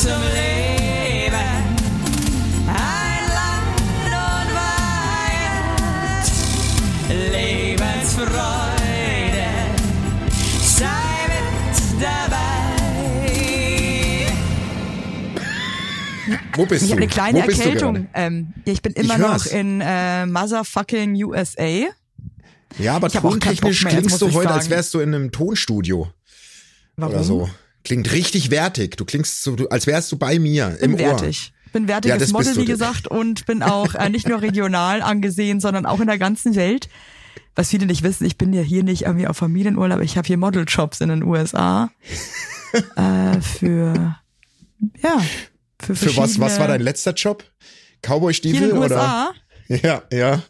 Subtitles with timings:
[0.00, 1.50] zum Leben.
[2.66, 4.48] Ein Land und
[5.36, 6.26] Weihend,
[7.32, 9.48] Lebensfreude,
[10.62, 10.86] sei
[11.28, 12.38] mit dabei.
[16.54, 16.94] Wo bist Ich du?
[16.94, 18.08] habe eine kleine Wo Erkältung.
[18.14, 19.46] Ähm, ich bin Ich immer noch hör's.
[19.46, 21.86] in äh, motherfucking USA.
[22.78, 26.08] Ja, aber Ich tontechnisch klingst du ich heute, als wärst du in einem Tonstudio
[26.96, 27.14] Warum?
[27.14, 27.50] oder so.
[27.84, 28.96] Klingt richtig wertig.
[28.96, 31.52] Du klingst so, als wärst du bei mir Bin im wertig.
[31.72, 35.60] Bin Ja, wertiges bist Model, wie gesagt, und bin auch äh, nicht nur regional angesehen,
[35.60, 36.88] sondern auch in der ganzen Welt.
[37.54, 40.36] Was viele nicht wissen, ich bin ja hier nicht irgendwie auf Familienurlaub, ich habe hier
[40.36, 41.90] Modeljobs in den USA.
[42.96, 44.16] äh, für
[45.02, 45.20] ja,
[45.80, 45.96] für Ohr.
[45.96, 47.44] Für was, was war dein letzter Job?
[48.02, 48.96] Cowboy-Stiefel in den oder?
[48.96, 49.32] USA?
[49.68, 50.42] Ja, ja.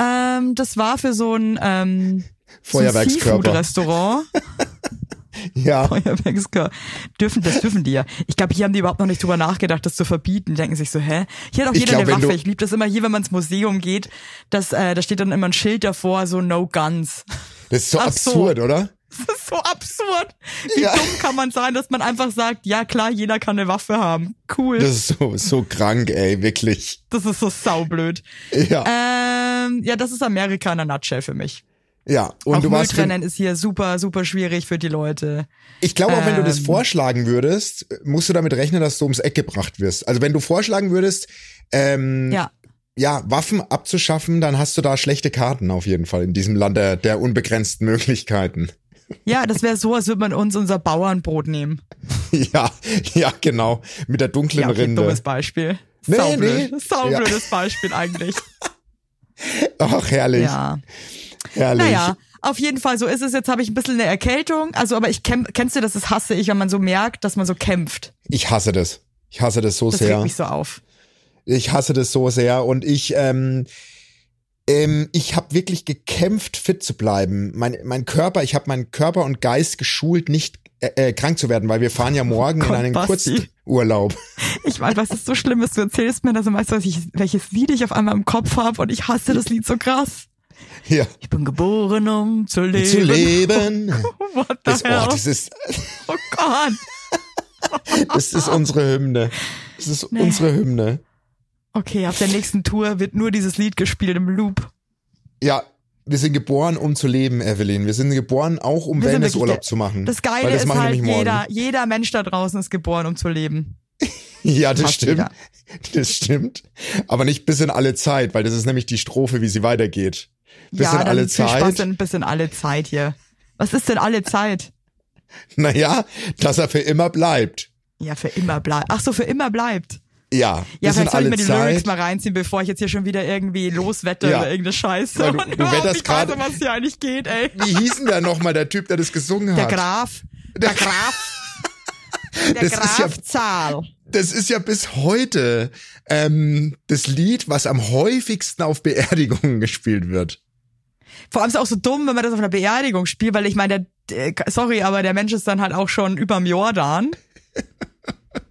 [0.00, 2.24] Ähm, das war für so ein ähm,
[2.62, 3.54] Feuerwerkskörper.
[3.54, 4.26] Restaurant.
[5.54, 5.86] Ja.
[5.88, 6.74] Feuerwerkskörper.
[7.20, 8.04] Dürfen, das dürfen die ja.
[8.26, 10.52] Ich glaube, hier haben die überhaupt noch nicht drüber nachgedacht, das zu verbieten.
[10.52, 11.26] Die denken sich so, hä?
[11.54, 12.32] Hier hat auch jeder glaub, eine Waffe.
[12.34, 14.08] Ich liebe das immer hier, wenn man ins Museum geht,
[14.50, 17.24] dass, äh, da steht dann immer ein Schild davor, so No Guns.
[17.70, 18.30] Das ist so Ach so.
[18.30, 18.88] absurd, oder?
[19.26, 20.36] Das ist so absurd.
[20.76, 20.94] Wie Ja.
[20.94, 24.34] dumm kann man sein, dass man einfach sagt, ja klar, jeder kann eine Waffe haben.
[24.56, 24.78] Cool.
[24.80, 27.02] Das Das, ist so, so krank, ey, wirklich.
[27.10, 28.22] ist so saublöd.
[28.52, 28.84] Ja.
[29.66, 31.64] Ähm, ja, das ist Amerika in der Nutshell für mich.
[32.08, 32.32] Ja.
[32.44, 35.46] Und auch du warst für, Mülltrennen ist hier super, super schwierig für die Leute.
[35.80, 36.64] Ich glaube auch, wenn du das Ähm.
[36.64, 40.08] vorschlagen würdest, musst du damit rechnen, dass du ums Eck gebracht wirst.
[40.08, 41.28] Also wenn du vorschlagen würdest,
[41.72, 42.50] ähm, Ja.
[42.96, 46.76] ja, Waffen abzuschaffen, dann hast du da schlechte Karten auf jeden Fall in diesem Land
[46.76, 48.70] der, der unbegrenzten Möglichkeiten.
[49.24, 51.80] Ja, das wäre so, als würde man uns unser Bauernbrot nehmen.
[52.30, 52.70] ja,
[53.14, 53.80] ja, genau.
[54.06, 55.00] Mit der dunklen Ja, okay, Rinde.
[55.02, 55.78] dummes Beispiel.
[56.06, 56.72] Nee, Saublöd.
[56.72, 56.78] nee.
[56.78, 58.34] Saublödes Beispiel eigentlich.
[59.78, 60.42] Ach, herrlich.
[60.44, 60.78] Ja.
[61.54, 61.84] Herrlich.
[61.86, 63.32] Naja, auf jeden Fall, so ist es.
[63.32, 64.74] Jetzt habe ich ein bisschen eine Erkältung.
[64.74, 67.36] Also, aber ich kämpf, kennst du das, das hasse ich, wenn man so merkt, dass
[67.36, 68.12] man so kämpft.
[68.28, 69.00] Ich hasse das.
[69.30, 70.14] Ich hasse das so Das sehr.
[70.16, 70.80] regt mich so auf.
[71.44, 73.66] Ich hasse das so sehr und ich, ähm,
[74.68, 77.52] ähm, ich habe wirklich gekämpft, fit zu bleiben.
[77.54, 81.48] Mein, mein Körper, ich habe meinen Körper und Geist geschult, nicht äh, äh, krank zu
[81.48, 83.48] werden, weil wir fahren ja morgen Gott, in einen Basti.
[83.64, 84.14] Kurzurlaub.
[84.64, 86.84] Ich meine, was ist so schlimm ist, du erzählst mir das und weißt du, was
[86.84, 89.76] ich, welches Lied ich auf einmal im Kopf habe und ich hasse das Lied so
[89.76, 90.27] krass.
[90.88, 92.86] Ja, Ich bin geboren, um zu leben.
[92.86, 93.88] zu leben.
[94.34, 95.00] What the Das, hell?
[95.04, 95.50] oh, das ist,
[96.06, 96.72] oh Gott.
[98.14, 99.30] das ist unsere Hymne.
[99.76, 100.20] Das ist Nee.
[100.22, 101.00] unsere Hymne.
[101.74, 104.70] Okay, auf der nächsten Tour wird nur dieses Lied gespielt im Loop.
[105.42, 105.62] Ja,
[106.06, 107.84] wir sind geboren, um zu leben, Evelyn.
[107.84, 110.06] Wir sind geboren, auch um Wellnessurlaub zu machen.
[110.06, 113.76] Das Geile das ist halt, jeder, jeder Mensch da draußen ist geboren, um zu leben.
[114.42, 115.10] Ja, das Fast stimmt.
[115.18, 115.30] jeder.
[115.92, 116.62] Das stimmt.
[117.08, 120.30] Aber nicht bis in alle Zeit, weil das ist nämlich die Strophe, wie sie weitergeht.
[120.70, 121.60] Bis ja, dann alle viel Zeit.
[121.60, 123.14] Spaß in, bis in alle Zeit hier.
[123.56, 124.72] Was ist denn alle Zeit?
[125.56, 126.06] Naja,
[126.40, 127.68] dass er für immer bleibt.
[127.98, 128.86] Ja, für immer bleibt.
[128.88, 130.00] Ach so, für immer bleibt.
[130.32, 131.68] Ja, Ja, vielleicht soll ich mir die Zeit.
[131.70, 134.38] Lyrics mal reinziehen, bevor ich jetzt hier schon wieder irgendwie loswette Ja.
[134.40, 135.18] oder irgendeine Scheiße.
[135.18, 137.50] Weil du- Und du nicht weiß, gerade- was hier eigentlich geht, ey.
[137.56, 139.72] Wie hieß denn der nochmal, der Typ, der das gesungen Der hat?
[139.72, 140.22] Graf.
[140.56, 141.34] Der Graf.
[142.54, 143.82] Der Das ist ja- Graf Zahl.
[144.06, 145.70] Das ist ja bis heute
[146.08, 150.40] ähm, das Lied, was am häufigsten auf Beerdigungen gespielt wird.
[151.30, 153.46] Vor allem ist es auch so dumm, wenn man das auf einer Beerdigung spielt, weil
[153.46, 157.10] ich meine, der, der, sorry, aber der Mensch ist dann halt auch schon überm Jordan.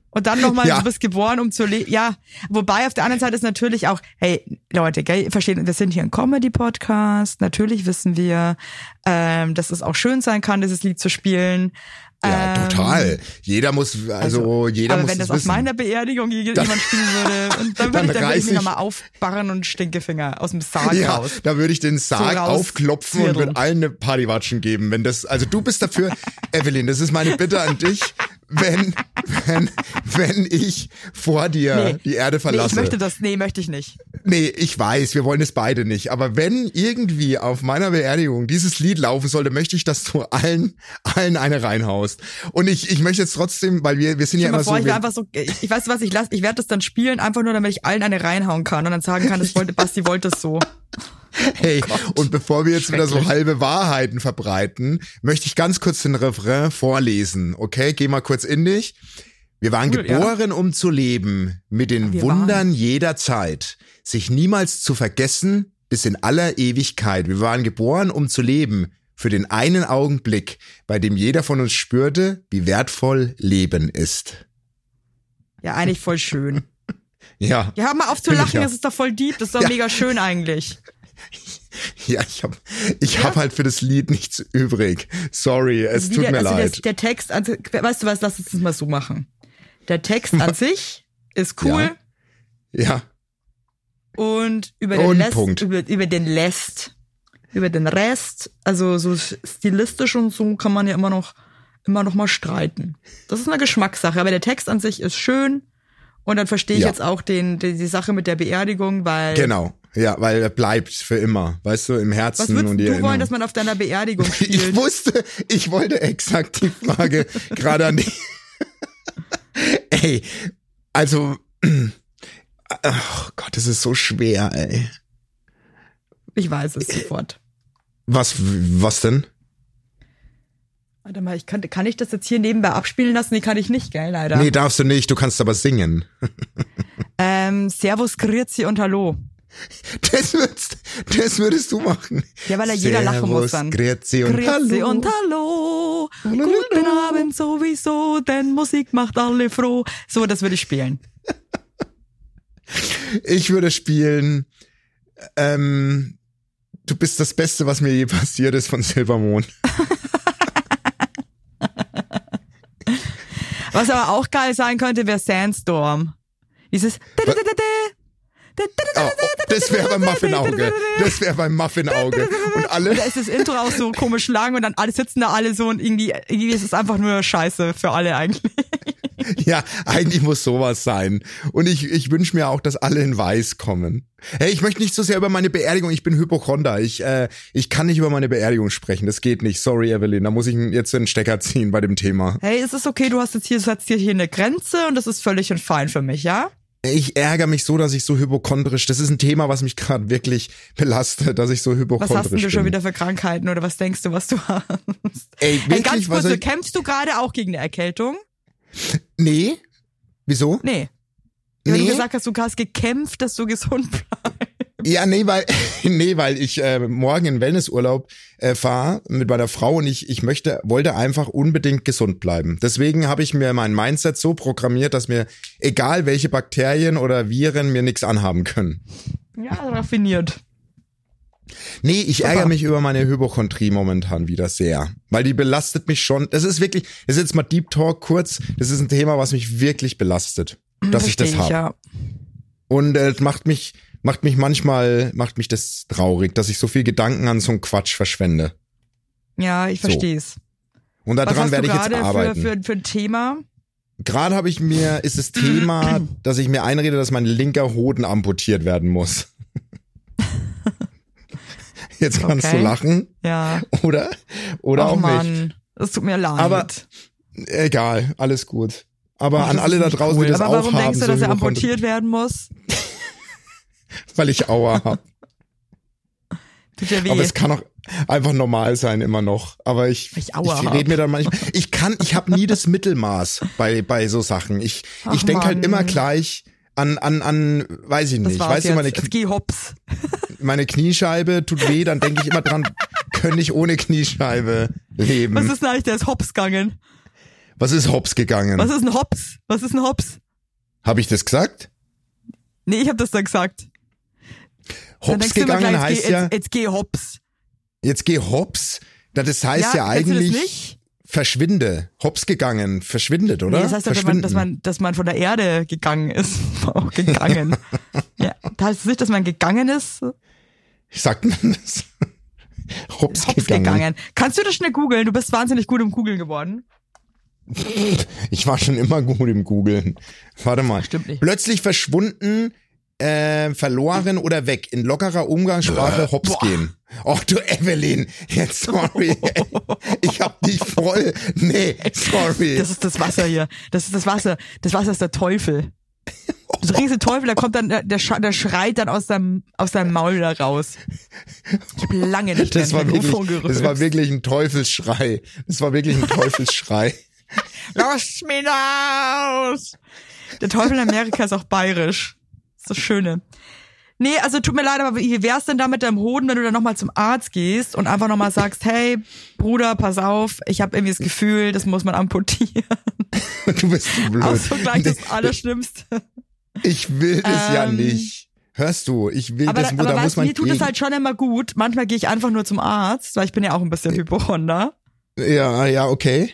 [0.10, 0.80] Und dann nochmal, Ja.
[0.80, 1.92] du bist geboren, um zu leben.
[1.92, 2.16] Ja,
[2.50, 5.94] wobei auf der anderen Seite ist natürlich auch, hey, Leute, gell, ihr versteht, wir sind
[5.94, 7.40] hier ein Comedy-Podcast.
[7.40, 8.58] Natürlich wissen wir,
[9.06, 11.72] ähm, dass es auch schön sein kann, dieses Lied zu spielen.
[12.26, 13.20] Ja, Ähm, total.
[13.44, 15.48] Jeder muss, also, jeder aber muss wenn das das auf wissen.
[15.50, 18.54] meiner Beerdigung je- jemand spielen würde, und dann Dann würde ich, dann ich mich ich-
[18.54, 21.32] nochmal aufbarren und Stinkefinger aus dem Sarg ja, raus.
[21.44, 24.90] da würde ich den Sarg raus aufklopfen und würde allen eine Partywatschen geben.
[24.90, 26.12] Wenn das, also du bist dafür,
[26.52, 28.00] Evelyn, das ist meine Bitte an dich,
[28.50, 28.94] wenn,
[29.46, 29.70] wenn,
[30.06, 31.96] wenn ich vor dir Nee.
[32.06, 32.70] die Erde Nee, verlasse.
[32.70, 33.98] ich möchte das, nee, möchte ich nicht.
[34.24, 36.12] Nee, ich weiß, wir wollen es beide nicht.
[36.12, 40.74] Aber wenn irgendwie auf meiner Beerdigung dieses Lied laufen sollte, möchte ich, dass du allen,
[41.04, 42.22] allen eine reinhaust.
[42.52, 44.80] Und ich, ich möchte jetzt trotzdem, weil wir, wir sind ja immer vor, so.
[44.80, 47.20] ich Wir, einfach so, ich, ich weiß was, ich lass, ich werde das dann spielen,
[47.20, 50.06] einfach nur, damit ich allen eine reinhauen kann und dann sagen kann, das wollte, Basti
[50.06, 50.60] wollte es so.
[51.56, 51.82] hey,
[52.16, 56.72] und bevor wir jetzt wieder so halbe Wahrheiten verbreiten, möchte ich ganz kurz den Refrain
[56.72, 57.56] vorlesen.
[57.58, 58.96] Okay, geh mal kurz in dich.
[59.60, 60.18] Wir waren Cool, ja.
[60.20, 62.72] geboren, um zu leben, mit den Wir Wundern waren.
[62.74, 67.28] jeder Zeit, sich niemals zu vergessen, bis in aller Ewigkeit.
[67.28, 71.72] Wir waren geboren, um zu leben, für den einen Augenblick, bei dem jeder von uns
[71.74, 74.46] spürte, wie wertvoll Leben ist.
[75.64, 76.64] Ja, eigentlich voll schön.
[77.40, 79.62] Ja, Ja, hör mal auf zu lachen, das ist doch voll deep, das ist doch
[79.62, 79.68] Ja.
[79.70, 80.80] mega schön eigentlich.
[82.08, 82.58] ja, ich hab,
[83.00, 85.08] ich hab halt für das Lied nichts übrig.
[85.32, 86.76] Sorry, es Wie tut der, mir also leid.
[86.76, 89.28] Der, der Text, also, weißt du was, lass uns das mal so machen.
[89.88, 91.06] Der Text an sich
[91.36, 91.92] ist cool
[92.72, 93.02] Ja.
[94.16, 96.96] und über den Und Rest, über, über den Rest,
[97.54, 101.34] über den Rest, also so stilistisch und so kann man ja immer noch,
[101.86, 102.96] immer noch mal streiten.
[103.28, 105.64] Das ist eine Geschmackssache, aber der Text an sich ist schön
[106.24, 106.90] und dann verstehe ich Ja.
[106.90, 109.74] jetzt auch den, die, die Sache mit der Beerdigung, weil Genau.
[109.98, 112.92] Ja, weil er bleibt für immer, weißt du, im Herzen was würdest und die du
[112.92, 113.20] wollen, Erinnerung.
[113.20, 114.76] dass man auf deiner Beerdigung Ich spielt?
[114.76, 118.12] wusste, ich wollte exakt die Frage gerade an die.
[119.90, 120.22] ey,
[120.94, 122.92] also, oh
[123.36, 124.88] Gott, das ist so schwer, ey.
[126.36, 127.40] Ich weiß es sofort.
[128.06, 129.26] Was, was denn?
[131.02, 133.34] Warte mal, ich kann, kann ich das jetzt hier nebenbei abspielen lassen?
[133.34, 134.38] Nee, kann ich nicht, gell, leider.
[134.38, 136.06] Nee, darfst du nicht, du kannst aber singen.
[137.20, 139.18] Ähm, Servus, Grüezi und Hallo.
[140.12, 140.78] Das würdest,
[141.18, 142.24] das würdest du machen.
[142.48, 143.72] Ja, weil er jeder lachen muss dann.
[143.72, 144.90] Grüezi und Grüezi Hallo.
[144.90, 146.10] und Hallo.
[146.24, 149.84] Guten Abend sowieso, denn Musik macht alle froh.
[150.08, 151.00] So, das würde ich spielen.
[153.24, 154.46] Ich würde spielen,
[155.38, 156.18] ähm,
[156.86, 159.48] du bist das Beste, was mir je passiert ist von Silbermond.
[163.72, 166.14] Was aber auch geil sein könnte, wäre Sandstorm.
[166.72, 167.34] Dieses Oh,
[168.60, 169.10] oh,
[169.50, 170.74] das wäre beim Muffinauge.
[171.00, 172.28] Das wäre beim Muffinauge.
[172.56, 175.30] Und alle, Da ist das Intro auch so komisch lang und dann alle sitzen da
[175.30, 178.42] alle so und irgendwie, irgendwie ist es einfach nur Scheiße für alle eigentlich.
[179.46, 181.22] ja, eigentlich muss sowas sein.
[181.52, 184.08] Und ich, ich wünsche mir auch, dass alle in Weiß kommen.
[184.40, 185.92] Hey, ich möchte nicht so sehr über meine Beerdigung.
[185.92, 186.80] Ich bin Hypochonder.
[186.80, 189.06] Ich, äh, ich kann nicht über meine Beerdigung sprechen.
[189.06, 189.62] Das geht nicht.
[189.62, 190.24] Sorry, Evelyn.
[190.24, 192.38] Da muss ich jetzt den Stecker ziehen bei dem Thema.
[192.42, 195.08] Hey, es ist okay, du hast jetzt hier, setzt dir hier eine Grenze und das
[195.08, 196.52] ist völlig und fein für mich, ja?
[196.84, 200.10] Ich ärgere mich so, dass ich so hypochondrisch, das ist ein Thema, was mich gerade
[200.10, 202.68] wirklich belastet, dass ich so Was hypochondrisch hast denn du schon bin.
[202.74, 204.70] wieder für Krankheiten oder was denkst du, was du hast?
[205.40, 208.18] Ey, ganz wirklich, kurz, was so, soll ich, kämpfst du gerade auch gegen eine Erkältung?
[209.18, 209.58] Nee?
[210.26, 210.60] Wieso?
[210.64, 210.90] Nee.
[211.66, 211.80] Wenn Nee?
[211.80, 214.47] du gesagt hast, du hast gekämpft, dass du gesund bleibst.
[214.88, 215.46] Ja, nee, weil
[215.84, 220.24] nee, weil ich äh, morgen in Wellnessurlaub äh, fahre mit meiner Frau und ich ich
[220.24, 222.58] möchte wollte einfach unbedingt gesund bleiben.
[222.62, 225.28] Deswegen habe ich mir mein Mindset so programmiert, dass mir
[225.60, 228.80] egal welche Bakterien oder Viren mir nichts anhaben können.
[229.36, 230.40] Ja, raffiniert.
[231.82, 236.30] Nee, ich ärgere mich über meine Hypochondrie momentan wieder sehr, weil die belastet mich schon.
[236.32, 238.40] Das ist wirklich, das ist jetzt mal Deep Talk kurz.
[238.58, 240.58] Das ist ein Thema, was mich wirklich belastet,
[240.92, 241.52] dass ich das habe.
[241.52, 241.76] ja.
[242.68, 246.68] Und äh, es macht mich, macht mich manchmal, macht mich das traurig, dass ich so
[246.68, 248.54] viel Gedanken an so einen Quatsch verschwende.
[249.38, 249.88] Ja, ich So.
[249.90, 250.36] versteh's.
[251.06, 252.42] Und Was daran werde ich jetzt gerade für, arbeiten.
[252.42, 253.38] für, für ein Thema?
[254.00, 258.06] Gerade habe ich mir, ist das Thema, dass ich mir einrede, dass mein linker Hoden
[258.06, 259.28] amputiert werden muss.
[262.00, 262.58] Jetzt kannst Okay.
[262.58, 263.62] du lachen, Ja.
[263.82, 264.10] oder?
[264.62, 265.02] Oder Ach auch nicht.
[265.04, 266.40] Mann, es tut mir leid.
[266.40, 266.68] Aber
[267.48, 268.86] Egal, alles gut.
[269.20, 270.26] Aber Ach, an alle da nicht draußen, cool.
[270.26, 272.50] die das Aber warum haben, denkst du, so dass er amputiert werden muss?
[274.16, 275.04] Weil ich Aua hab.
[276.78, 277.10] Tut ja weh.
[277.12, 277.64] Aber es kann auch
[278.08, 279.58] einfach normal sein immer noch.
[279.66, 283.42] Aber ich, ich ich, rede mir dann manchmal, ich kann, ich habe nie das Mittelmaß
[283.58, 284.62] bei bei so Sachen.
[284.62, 286.44] Ich Ach, ich denk halt immer gleich
[286.76, 288.40] an an an, weiß ich das nicht.
[288.40, 288.90] war's Weißt du, meine.
[288.92, 289.74] Knie- hops.
[290.40, 292.68] meine Kniescheibe tut weh, dann denke ich immer dran,
[293.14, 295.34] könnte ich ohne Kniescheibe leben.
[295.34, 296.80] Was Was ist, ist denn eigentlich, der ist hops gegangen?
[297.60, 298.60] hops gegangen?
[298.60, 299.38] Was ist ein hops?
[299.48, 300.20] Was ist ein hops?
[300.84, 301.72] Habe ich das gesagt?
[302.66, 303.68] Nee, ich hab das da gesagt.
[305.02, 307.20] Hops gegangen gleich, heißt jetzt, ja, jetzt, jetzt geh hops.
[307.84, 308.80] jetzt geh hops.
[309.14, 311.90] Das heißt ja, das eigentlich verschwinde.
[312.04, 313.58] Hops gegangen, verschwindet, oder?
[313.58, 316.40] Nee, das heißt, doch, dass man, dass, man, dass man von der Erde gegangen ist.
[316.68, 317.56] Auch gegangen.
[318.18, 320.02] ja, da heißt es nicht, dass man gegangen ist.
[320.92, 321.86] Sagt man das?
[323.02, 323.64] Hops, Hops gegangen.
[323.64, 323.96] gegangen.
[324.16, 325.06] Kannst du das schnell googeln?
[325.06, 326.66] Du bist wahnsinnig gut im Googeln geworden.
[328.30, 329.96] Ich war schon immer gut im Googeln.
[330.44, 330.84] Warte mal.
[330.84, 331.22] Stimmt nicht.
[331.22, 332.54] Plötzlich verschwunden,
[333.00, 334.72] äh, verloren oder weg.
[334.74, 336.40] In lockerer Umgangssprache hops Boah.
[336.42, 336.74] gehen.
[337.04, 339.16] Och du Evelyn, jetzt sorry.
[339.22, 339.44] ey.
[340.02, 341.14] Ich hab dich voll.
[341.36, 342.58] Nee, sorry.
[342.58, 343.48] Das ist das Wasser hier.
[343.72, 344.38] Das ist das Wasser.
[344.62, 345.72] Das Wasser ist der Teufel.
[346.62, 349.44] Du trinkst den Teufel, der kommt dann, der, der, sch- der schreit dann aus seinem,
[349.58, 350.74] aus seinem Maul da raus.
[351.76, 355.22] Ich habe lange nicht Das mehr war, wirklich, das war wirklich ein Teufelsschrei.
[355.46, 356.96] Das war wirklich ein Teufelsschrei.
[357.76, 359.74] Lass mich raus!
[360.42, 362.17] Der Teufel in Amerika ist auch bayerisch.
[362.70, 363.22] Das Schöne.
[364.00, 366.44] Nee, also tut mir leid, aber wie wär's denn da mit deinem Hoden, wenn du
[366.44, 368.98] dann nochmal zum Arzt gehst und einfach nochmal sagst, hey,
[369.40, 372.64] Bruder, pass auf, ich habe irgendwie das Gefühl, das muss man amputieren.
[373.46, 374.24] Du bist so blöd.
[374.24, 375.86] Auch so gleich das Allerschlimmste.
[376.64, 378.28] Ich will ja Ähm, nicht.
[378.54, 379.10] Hörst du?
[379.10, 380.92] Ich will Aber, das, aber da muss weißt, du, man mir tut es halt schon
[380.92, 381.54] immer gut.
[381.56, 384.74] Manchmal gehe ich einfach nur zum Arzt, weil ich bin ja auch ein bisschen Hypochonder.
[385.18, 386.34] Ja, ja, okay.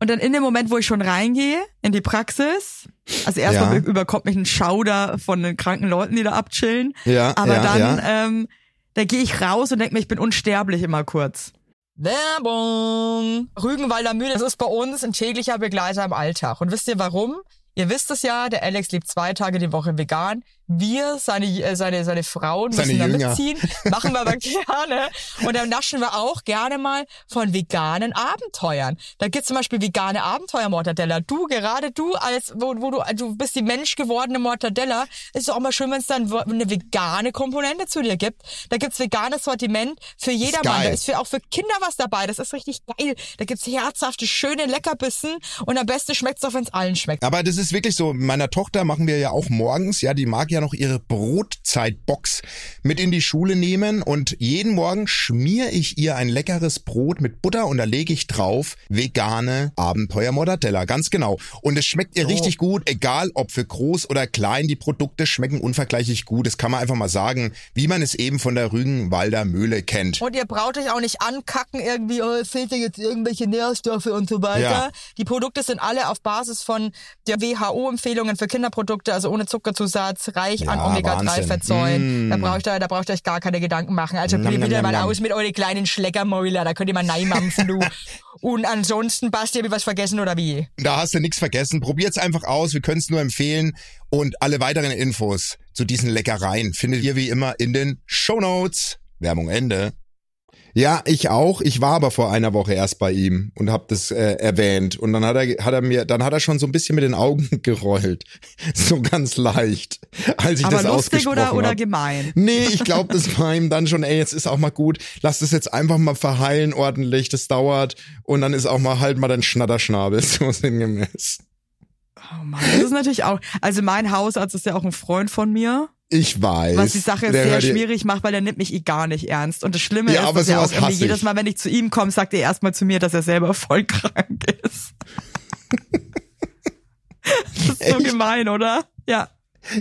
[0.00, 2.88] Und dann in dem Moment, wo ich schon reingehe in die Praxis,
[3.26, 3.82] also erstmal Ja.
[3.82, 6.92] überkommt mich ein Schauder von den kranken Leuten, die da abchillen.
[7.04, 8.24] Ja, Aber ja, dann, ja.
[8.26, 8.48] ähm,
[8.94, 11.52] da gehe ich raus und denke mir, ich bin unsterblich immer kurz.
[11.96, 13.48] Werbung!
[13.62, 16.60] Rügenwalder Mühle, das ist bei uns ein täglicher Begleiter im Alltag.
[16.60, 17.36] Und wisst ihr warum?
[17.74, 20.42] Ihr wisst es ja, der Alex lebt zwei Tage die Woche vegan.
[20.68, 23.28] Wir, seine, äh, seine, seine Frauen Seine müssen da Jünger.
[23.30, 23.58] mitziehen.
[23.84, 25.08] Machen wir aber gerne.
[25.46, 28.98] Und dann naschen wir auch gerne mal von veganen Abenteuern.
[29.16, 31.20] Da gibt's zum Beispiel vegane Abenteuer-Mortadella.
[31.20, 35.06] Du, gerade du, als, wo, wo du, du bist die menschgewordene Mortadella.
[35.32, 38.42] Ist doch auch mal schön, wenn es dann eine vegane Komponente zu dir gibt.
[38.68, 40.82] Da gibt's veganes Sortiment für jedermann.
[40.82, 42.26] Da ist für, auch für Kinder was dabei.
[42.26, 43.16] Das ist richtig geil.
[43.38, 45.38] Da gibt's herzhafte, schöne Leckerbissen.
[45.64, 47.24] Und am besten schmeckt's auch, wenn's allen schmeckt.
[47.24, 48.12] Aber das ist wirklich so.
[48.12, 52.42] Meiner Tochter machen wir ja auch morgens, ja, die mag ja noch ihre Brotzeitbox
[52.82, 57.42] mit in die Schule nehmen und jeden Morgen schmier ich ihr ein leckeres Brot mit
[57.42, 61.38] Butter und da lege ich drauf vegane Abenteuer Mortadella, ganz genau.
[61.62, 65.60] Und es schmeckt ihr richtig gut, egal ob für groß oder klein, die Produkte schmecken
[65.60, 66.46] unvergleichlich gut.
[66.46, 70.20] Das kann man einfach mal sagen, wie man es eben von der Rügenwalder Mühle kennt.
[70.20, 74.28] Und ihr braucht euch auch nicht ankacken, irgendwie, oh, fehlt dir jetzt irgendwelche Nährstoffe und
[74.28, 74.60] so weiter.
[74.60, 74.90] Ja.
[75.16, 76.92] Die Produkte sind alle auf Basis von
[77.26, 81.92] der WHO-Empfehlungen für Kinderprodukte, also ohne Zuckerzusatz, reich an Ja, Omega-3-Fettsäuren.
[81.92, 82.30] Wahnsinn.
[82.30, 84.18] Da braucht ihr, da braucht ihr euch gar keine Gedanken machen.
[84.18, 85.08] Also probiert wieder mal nam.
[85.08, 87.78] aus mit eure kleinen Schleckermäuler, da könnt ihr mal neimampfen, du.
[88.40, 90.68] und ansonsten, Basti, hab ich was vergessen oder wie?
[90.76, 91.80] Da hast du nichts vergessen.
[91.80, 92.74] Probiert's einfach aus.
[92.74, 93.76] Wir können es nur empfehlen.
[94.10, 98.98] Und alle weiteren Infos zu diesen Leckereien findet ihr wie immer in den Shownotes.
[99.18, 99.92] Werbung Ende.
[100.74, 101.60] Ja, ich auch.
[101.60, 104.96] Ich war aber vor einer Woche erst bei ihm und habe das äh, erwähnt.
[104.96, 107.04] Und dann hat er, hat er mir, dann hat er schon so ein bisschen mit
[107.04, 108.24] den Augen gerollt,
[108.74, 110.00] so ganz leicht,
[110.36, 111.76] als ich Aber das lustig ausgesprochen oder, oder hab.
[111.76, 112.32] gemein?
[112.34, 115.40] Nee, ich glaube, das war ihm dann schon, ey, jetzt ist auch mal gut, lass
[115.40, 119.28] das jetzt einfach mal verheilen ordentlich, das dauert und dann ist auch mal halt mal
[119.28, 121.38] dein Schnatterschnabel, so sinngemäß.
[122.16, 125.52] Oh Mann, das ist natürlich auch, also mein Hausarzt ist ja auch ein Freund von
[125.52, 125.88] mir.
[126.10, 126.76] Ich weiß.
[126.76, 129.62] Was die Sache sehr schwierig macht, weil er nimmt mich eh gar nicht ernst.
[129.62, 131.90] Und das Schlimme Ja, ist, dass er auch irgendwie jedes Mal, wenn ich zu ihm
[131.90, 134.94] komme, sagt er erstmal zu mir, dass er selber voll krank ist.
[137.66, 138.86] das ist so gemein, oder?
[139.06, 139.28] Ja.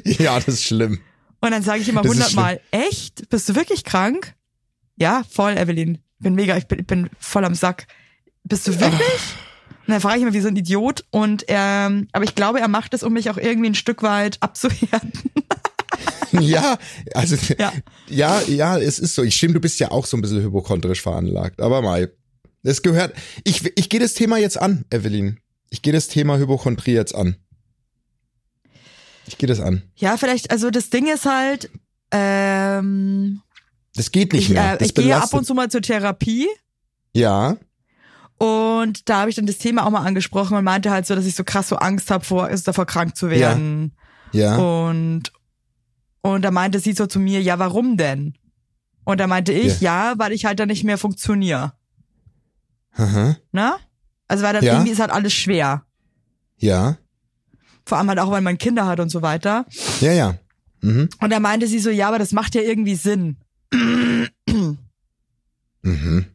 [0.03, 0.99] Ja, das ist schlimm.
[1.39, 3.29] Und dann sage ich immer hundertmal, echt?
[3.29, 4.33] Bist du wirklich krank?
[4.97, 5.99] Ja, voll, Evelyn.
[6.19, 7.87] Bin mega, ich bin, ich bin voll am Sack.
[8.43, 9.35] Bist du wirklich?
[9.87, 11.05] Und dann frage ich immer wie so ein Idiot.
[11.11, 14.37] Und ähm, aber ich glaube, er macht es, um mich auch irgendwie ein Stück weit
[14.41, 15.31] abzuhärten.
[16.39, 16.77] Ja,
[17.13, 17.71] also Ja.
[18.09, 18.41] ja.
[18.47, 19.23] ja, es ist so.
[19.23, 21.61] Ich stimme, du bist ja auch so ein bisschen hypochondrisch veranlagt.
[21.61, 22.09] Aber Mai,
[22.63, 23.13] es gehört.
[23.43, 25.39] Ich, ich gehe das Thema jetzt an, Evelyn.
[25.69, 27.35] Ich gehe das Thema Hypochondrie jetzt an.
[29.27, 29.83] Ich gehe das an.
[29.95, 31.69] Ja, vielleicht, also das Ding ist halt,
[32.11, 33.41] ähm,
[33.95, 34.79] Das geht nicht ich, mehr.
[34.79, 35.39] äh, ich gehe ab belastet.
[35.39, 36.47] und zu mal zur Therapie
[37.13, 37.57] Ja,
[38.39, 41.25] und da habe ich dann das Thema auch mal angesprochen und meinte halt so, dass
[41.25, 43.93] ich so krass so Angst habe vor, ist davor krank zu werden.
[44.31, 44.55] ja.
[44.57, 45.31] Und
[46.33, 48.33] und da meinte sie so zu mir, ja, warum denn?
[49.05, 51.73] Und da meinte ich, ja, weil ich halt dann nicht mehr funktioniere.
[52.95, 53.37] Aha.
[53.51, 53.75] Ne?
[54.27, 54.73] Also weil dann Ja.
[54.73, 55.85] irgendwie ist halt alles schwer.
[56.57, 56.97] Ja.
[57.85, 59.65] Vor allem halt auch, weil man Kinder hat und so weiter.
[60.01, 60.35] Ja, ja.
[60.81, 61.09] Mhm.
[61.21, 63.37] Und da meinte sie so, ja, aber das macht ja irgendwie Sinn.
[65.83, 66.25] Mhm.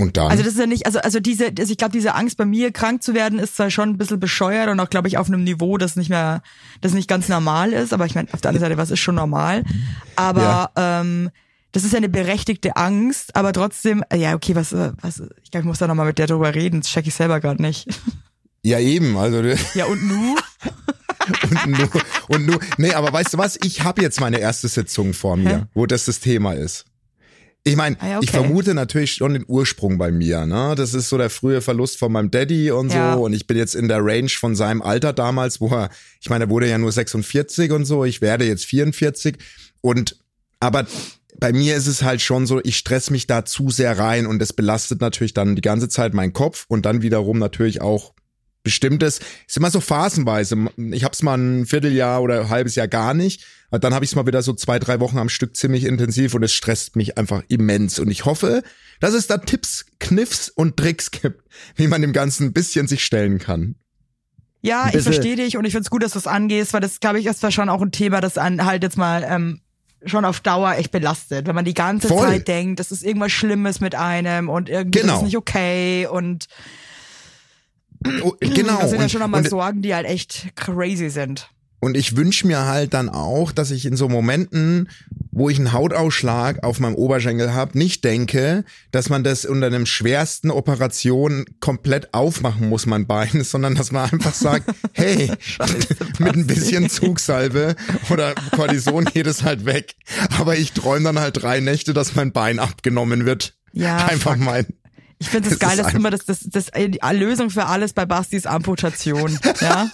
[0.00, 0.30] Und dann?
[0.30, 2.72] Also das ist ja nicht, also also diese, also ich glaube, diese Angst bei mir
[2.72, 5.44] krank zu werden ist zwar schon ein bisschen bescheuert und auch, glaube ich, auf einem
[5.44, 6.42] Niveau, das nicht mehr,
[6.80, 7.92] das nicht ganz normal ist.
[7.92, 9.62] Aber ich meine, auf der anderen Seite, was ist schon normal?
[10.16, 11.28] Aber ähm,
[11.72, 15.66] das ist ja eine berechtigte Angst, aber trotzdem, ja, okay, was, was, ich glaube, ich
[15.66, 17.86] muss da nochmal mit der drüber reden, das check ich selber gerade nicht.
[18.62, 19.18] ja, eben.
[19.18, 19.42] Also
[19.74, 20.36] Ja, und nu?
[21.42, 21.90] und nur,
[22.28, 23.58] und nur, nee, aber weißt du was?
[23.62, 25.62] Ich habe jetzt meine erste Sitzung vor mir, Hä?
[25.74, 26.86] wo das das Thema ist.
[27.62, 28.38] Ich meine, Ah ja, ich okay.
[28.38, 30.46] vermute natürlich schon den Ursprung bei mir.
[30.46, 30.74] Ne?
[30.76, 32.96] Das ist so der frühe Verlust von meinem Daddy und so.
[32.96, 33.14] Ja.
[33.14, 35.90] Und ich bin jetzt in der Range von seinem Alter damals, wo er,
[36.20, 38.04] ich meine, er wurde ja nur 46 und so.
[38.04, 39.36] Ich werde jetzt 44.
[39.82, 40.16] Und
[40.58, 40.86] aber
[41.38, 44.38] bei mir ist es halt schon so, ich stress mich da zu sehr rein und
[44.38, 48.12] das belastet natürlich dann die ganze Zeit meinen Kopf und dann wiederum natürlich auch
[48.62, 50.56] bestimmtes, ist immer so phasenweise.
[50.92, 53.44] Ich hab's mal ein Vierteljahr oder ein halbes Jahr gar nicht.
[53.70, 56.42] Dann habe ich es mal wieder so zwei, drei Wochen am Stück ziemlich intensiv und
[56.42, 57.98] es stresst mich einfach immens.
[57.98, 58.62] Und ich hoffe,
[58.98, 61.42] dass es da Tipps, Kniffs und Tricks gibt,
[61.76, 63.76] wie man dem Ganzen ein bisschen sich stellen kann.
[64.62, 67.18] Ja, ich verstehe dich und ich find's gut, dass du es angehst, weil das, glaube
[67.18, 69.60] ich, ist zwar schon auch ein Thema, das an halt jetzt mal ähm,
[70.04, 72.26] schon auf Dauer echt belastet, wenn man die ganze Voll.
[72.26, 75.16] Zeit denkt, das ist irgendwas Schlimmes mit einem und irgendwie Genau.
[75.16, 76.46] ist nicht okay und
[78.22, 78.80] Oh, genau.
[78.80, 81.50] das sind ja Und- schon nochmal Sorgen, die halt echt crazy sind.
[81.82, 84.90] Und ich wünsche mir halt dann auch, dass ich in so Momenten,
[85.32, 89.86] wo ich einen Hautausschlag auf meinem Oberschenkel habe, nicht denke, dass man das unter einem
[89.86, 95.32] schwersten Operation komplett aufmachen muss, mein Bein, sondern dass man einfach sagt, hey,
[96.18, 97.76] mit ein bisschen Zugsalbe
[98.10, 99.94] oder Kortison geht es halt weg.
[100.38, 103.54] Aber ich träume dann halt drei Nächte, dass mein Bein abgenommen wird.
[103.72, 104.40] Ja, einfach fuck.
[104.44, 104.66] mein.
[105.22, 107.92] Ich finde es Es geil, ist dass immer das, das, das, die Lösung für alles
[107.92, 109.38] bei Bastis Amputation.
[109.60, 109.88] Ja.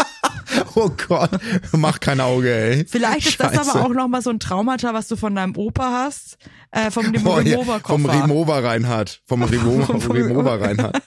[0.77, 1.31] Oh Gott,
[1.73, 2.85] mach kein Auge, ey.
[2.89, 3.73] Vielleicht ist das Scheiße.
[3.73, 6.39] aber auch nochmal so ein Traumata, was du von deinem Opa hast,
[6.71, 7.81] äh, vom dem Oh, Remover-Koffer.
[7.99, 9.21] vom Remover Reinhard.
[9.27, 11.03] Vom Remover, Vom Remover Reinhard.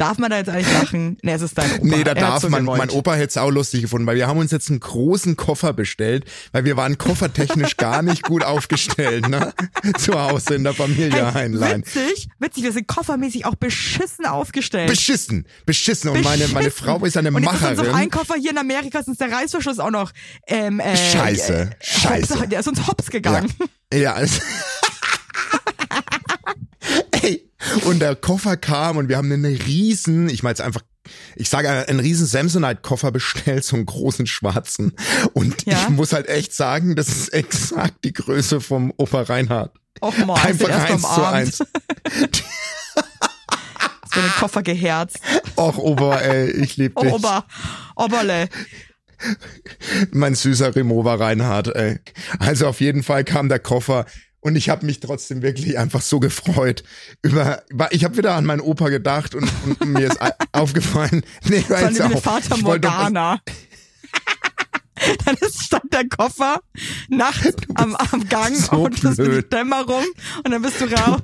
[0.00, 1.18] Darf man da jetzt eigentlich lachen?
[1.22, 1.80] Nee, es ist dein Opa.
[1.82, 2.62] Nee, da Er darf man.
[2.62, 2.78] gewollt.
[2.78, 5.74] Mein Opa hätte es auch lustig gefunden, weil wir haben uns jetzt einen großen Koffer
[5.74, 9.52] bestellt, weil wir waren koffertechnisch gar nicht gut aufgestellt, ne?
[9.98, 11.82] Zu Hause in der Familie Heinlein.
[11.84, 14.88] Witzig, witzig, wir sind koffermäßig auch beschissen aufgestellt.
[14.88, 16.08] Beschissen, beschissen.
[16.10, 16.86] Und meine, meine Beschissen.
[16.86, 17.94] Frau ist eine Und jetzt ist uns Macherin.
[17.94, 20.12] ein Koffer hier in Amerika, ist uns der Reißverschluss auch noch
[20.46, 22.38] ähm, äh, Scheiße, äh, scheiße.
[22.40, 23.52] Hops, der ist uns hops Ja, gegangen.
[23.92, 24.18] ja.
[24.18, 24.89] es- Ey,
[27.84, 30.82] und der Koffer kam und wir haben einen riesen, ich meine jetzt einfach,
[31.36, 34.94] ich sage einen riesen Samsonite-Koffer bestellt, so einen großen schwarzen.
[35.32, 35.82] Und Ja.
[35.82, 39.72] ich muss halt echt sagen, das ist exakt die Größe vom Opa Reinhard.
[40.02, 41.58] Och du Einfach erst eins zu eins.
[44.12, 45.18] Du den Koffer geherzt.
[45.56, 47.12] Och, Opa, ey, ich lieb Oh, dich.
[47.12, 47.44] Ober,
[47.96, 48.48] Oberle.
[50.12, 51.98] Mein süßer Remover Reinhard, ey.
[52.38, 54.06] Also auf jeden Fall kam der Koffer
[54.40, 56.82] und ich habe mich trotzdem wirklich einfach so gefreut
[57.22, 60.18] über war- ich habe wieder an meinen Opa gedacht und, und mir ist
[60.52, 62.24] aufgefallen, nee, allem jetzt auch.
[62.24, 63.40] Was- Morgana.
[65.24, 66.60] Dann ist, stand der Koffer
[67.08, 69.50] nachts am, am Gang so und die blöd.
[69.52, 70.04] Dämmerung
[70.44, 71.20] und dann bist du raus.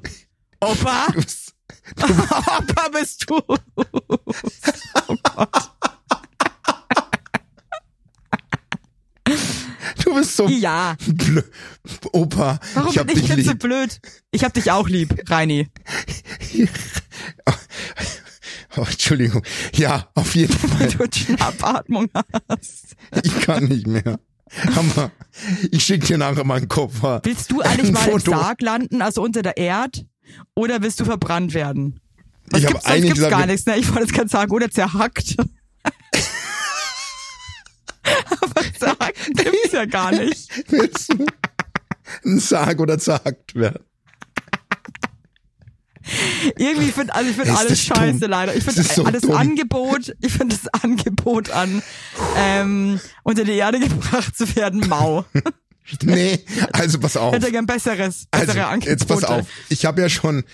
[0.60, 1.54] Opa, Du bist-
[2.00, 3.38] Opa bist du.
[5.08, 5.70] Oh Gott.
[10.06, 11.44] Du bist so Ja, blöd.
[12.12, 13.60] Opa, warum ich hab bin ich dich jetzt so lieb.
[13.60, 14.00] blöd?
[14.30, 15.68] Ich hab dich auch lieb, Reini.
[18.78, 19.42] Oh, Entschuldigung.
[19.74, 20.88] Ja, auf jeden Fall.
[20.88, 22.10] Du Schnappatmung
[22.48, 22.94] hast.
[23.24, 24.20] Ich kann nicht mehr.
[24.74, 25.10] Hammer.
[25.70, 27.20] Ich schick dir nachher meinen Koffer.
[27.24, 28.30] Willst du eigentlich Ein mal im Foto.
[28.32, 30.04] Sarg landen, also unter der Erd?
[30.54, 32.00] Oder willst du verbrannt werden?
[32.50, 33.78] Was Ich hab eigentlich gibt's gesagt, gar nichts, ne?
[33.78, 35.36] Ich wollte jetzt gerade sagen, oder zerhackt.
[38.98, 40.50] Zerhackt gibt's ja gar nicht.
[40.70, 41.26] Willst du
[42.24, 43.82] ein Sarg oder zerhackt werden?
[46.56, 47.96] Irgendwie finde also ich finde alles das dumm?
[47.96, 48.54] scheiße leider.
[48.54, 49.32] Ich finde so alles dumm.
[49.36, 51.82] Angebot, ich finde das Angebot an
[52.36, 55.24] ähm, unter die Erde gebracht zu werden mau.
[56.02, 57.34] Nee, also pass auf.
[57.34, 58.90] Hätte gern besseres, bessere Also, Angebote.
[58.90, 59.46] jetzt pass auf.
[59.68, 60.44] Ich habe ja schon,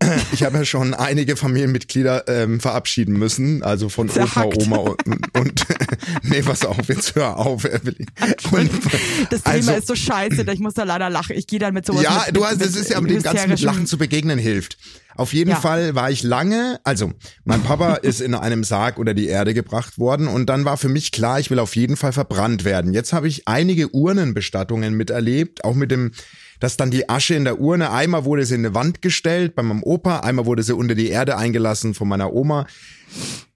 [0.32, 4.56] ich habe ja schon einige Familienmitglieder ähm, verabschieden müssen, also von Zerhackt.
[4.56, 5.66] Opa, Oma und, und
[6.22, 8.06] nee, pass auf, jetzt hör auf, Evelyn.
[8.52, 8.70] Und,
[9.30, 11.34] Das Thema also, ist so scheiße, ich muss da leider lachen.
[11.36, 13.48] Ich gehe dann mit sowas ja, mit, du hast, das ist ja mit dem ganzen
[13.48, 14.76] mit Lachen zu begegnen hilft.
[15.16, 15.56] Auf jeden Ja.
[15.56, 17.12] Fall war ich lange, also
[17.44, 20.90] mein Papa ist in einem Sarg unter die Erde gebracht worden und dann war für
[20.90, 22.92] mich klar, ich will auf jeden Fall verbrannt werden.
[22.92, 26.12] Jetzt habe ich einige Urnenbestattungen miterlebt, auch mit dem,
[26.60, 29.62] dass dann die Asche in der Urne, einmal wurde sie in eine Wand gestellt bei
[29.62, 32.66] meinem Opa, einmal wurde sie unter die Erde eingelassen von meiner Oma.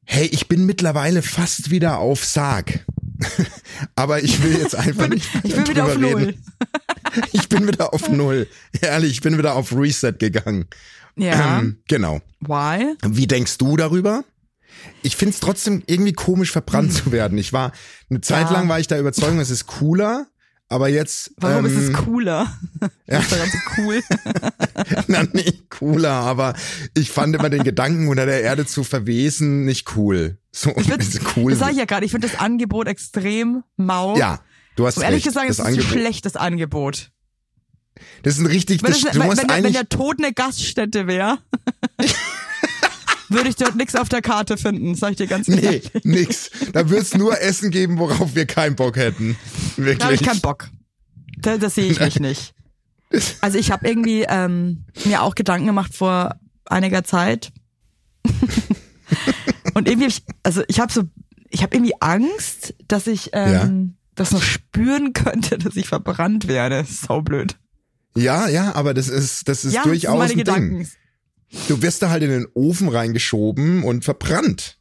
[0.04, 2.84] Hey, ich bin mittlerweile fast wieder auf Sarg.
[3.96, 6.22] Aber ich will jetzt einfach nicht Ich bin wieder auf drüber Null.
[6.24, 6.44] reden.
[7.32, 8.46] Ich bin wieder auf Null.
[8.80, 10.66] Ehrlich, ich bin wieder auf Reset gegangen.
[11.16, 11.58] Ja.
[11.58, 12.20] Ähm, genau.
[12.40, 12.94] Why?
[13.04, 14.22] Wie denkst du darüber?
[15.02, 17.36] Ich find's trotzdem irgendwie komisch, verbrannt zu werden.
[17.36, 17.72] Ich war,
[18.10, 18.54] eine Zeit Hm.
[18.54, 18.60] Ja.
[18.60, 20.28] lang war ich der Überzeugung, es ist cooler,
[20.70, 22.46] aber jetzt, Warum ähm, ist es cooler?
[23.06, 23.18] ja.
[23.18, 24.00] Ist doch ganz cool.
[25.09, 26.54] na, nicht cooler, aber
[26.96, 30.38] ich fand immer den Gedanken, unter der Erde zu verwesen, nicht cool.
[30.52, 31.50] So, Ich find, cool.
[31.50, 32.06] Das sage ich ja gerade.
[32.06, 34.16] Ich finde das Angebot extrem mau.
[34.16, 34.40] ja,
[34.76, 35.26] du hast Um ehrlich recht.
[35.26, 37.11] gesagt, das es ist ein Angebot, schlechtes Angebot.
[38.22, 40.18] das ist ein richtig, das, das, du wenn, musst wenn, der, wenn eigentlich, der Tod
[40.18, 41.38] eine Gaststätte wäre,
[43.30, 45.90] würde ich dort nichts auf der Karte finden, sag ich dir ganz nee, ehrlich.
[46.04, 46.50] nix.
[46.72, 49.36] Da wird's nur Essen geben, worauf wir keinen Bock hätten.
[49.76, 49.98] Wirklich.
[49.98, 50.68] Da habe ich keinen Bock.
[51.38, 52.54] Das, das sehe ich mich nicht.
[53.40, 57.52] Also ich habe irgendwie ähm, mir auch Gedanken gemacht vor einiger Zeit.
[59.74, 61.02] Und irgendwie, hab ich, also ich habe so,
[61.48, 66.84] ich habe irgendwie Angst, dass ich ähm, das noch spüren könnte, dass ich verbrannt werde.
[66.84, 67.56] Sau blöd.
[68.14, 70.78] Ja, ja, aber das ist, das ist ja, das sind durchaus meine ein Gedanken.
[70.78, 70.88] Ding.
[71.68, 74.78] Du wirst da halt in den Ofen reingeschoben und verbrannt.